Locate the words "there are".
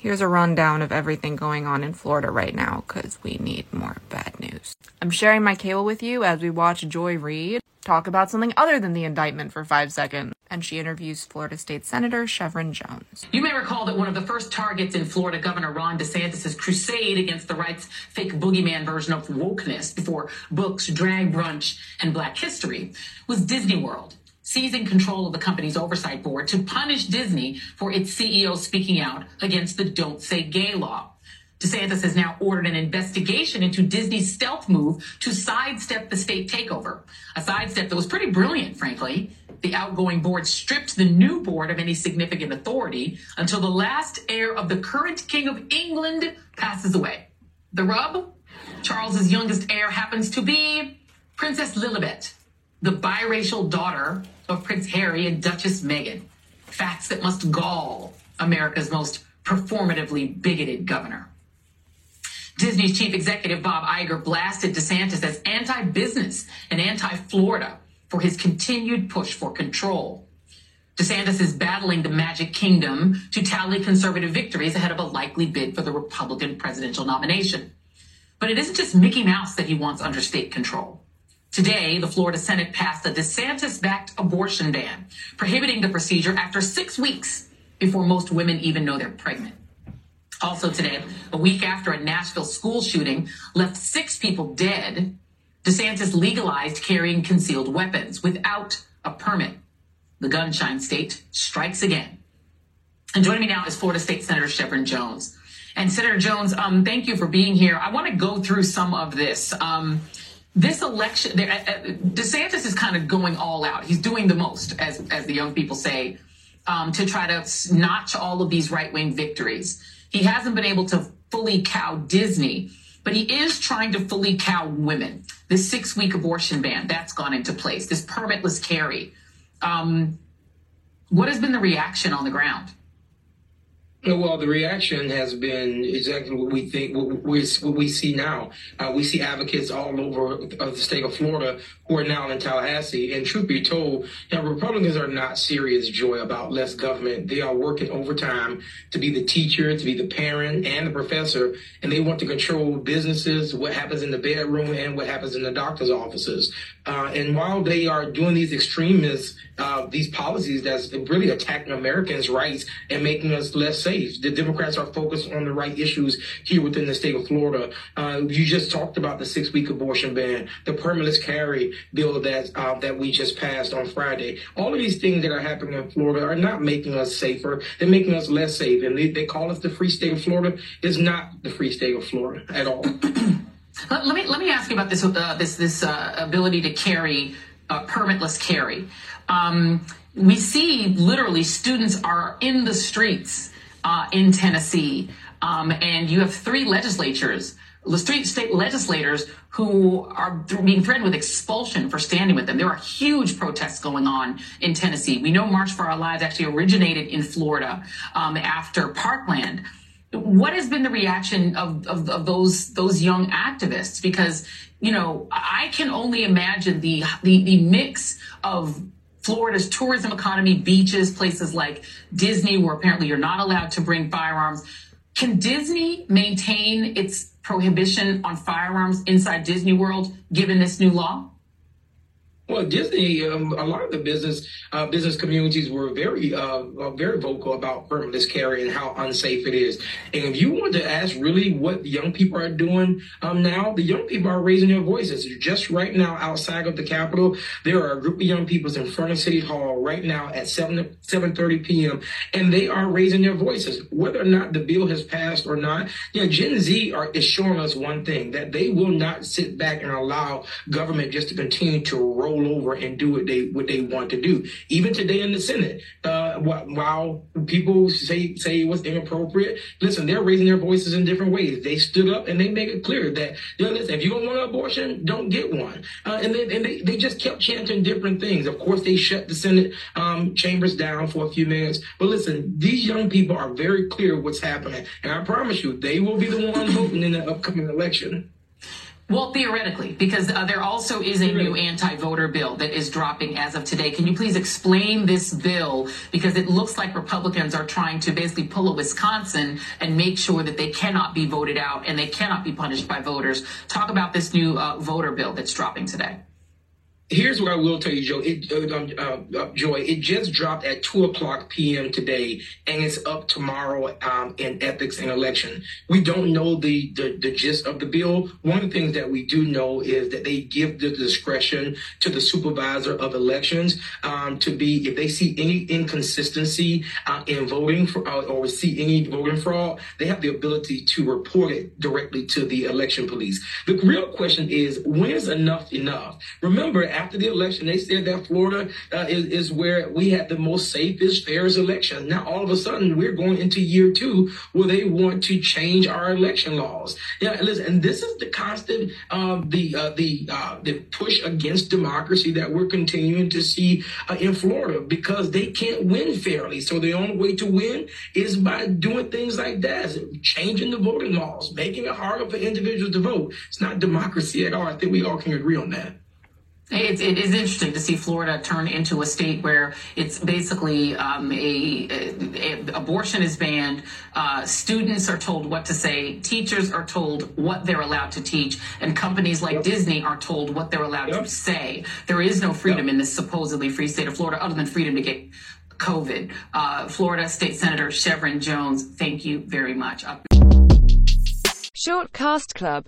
202.58-202.76, 247.64-247.92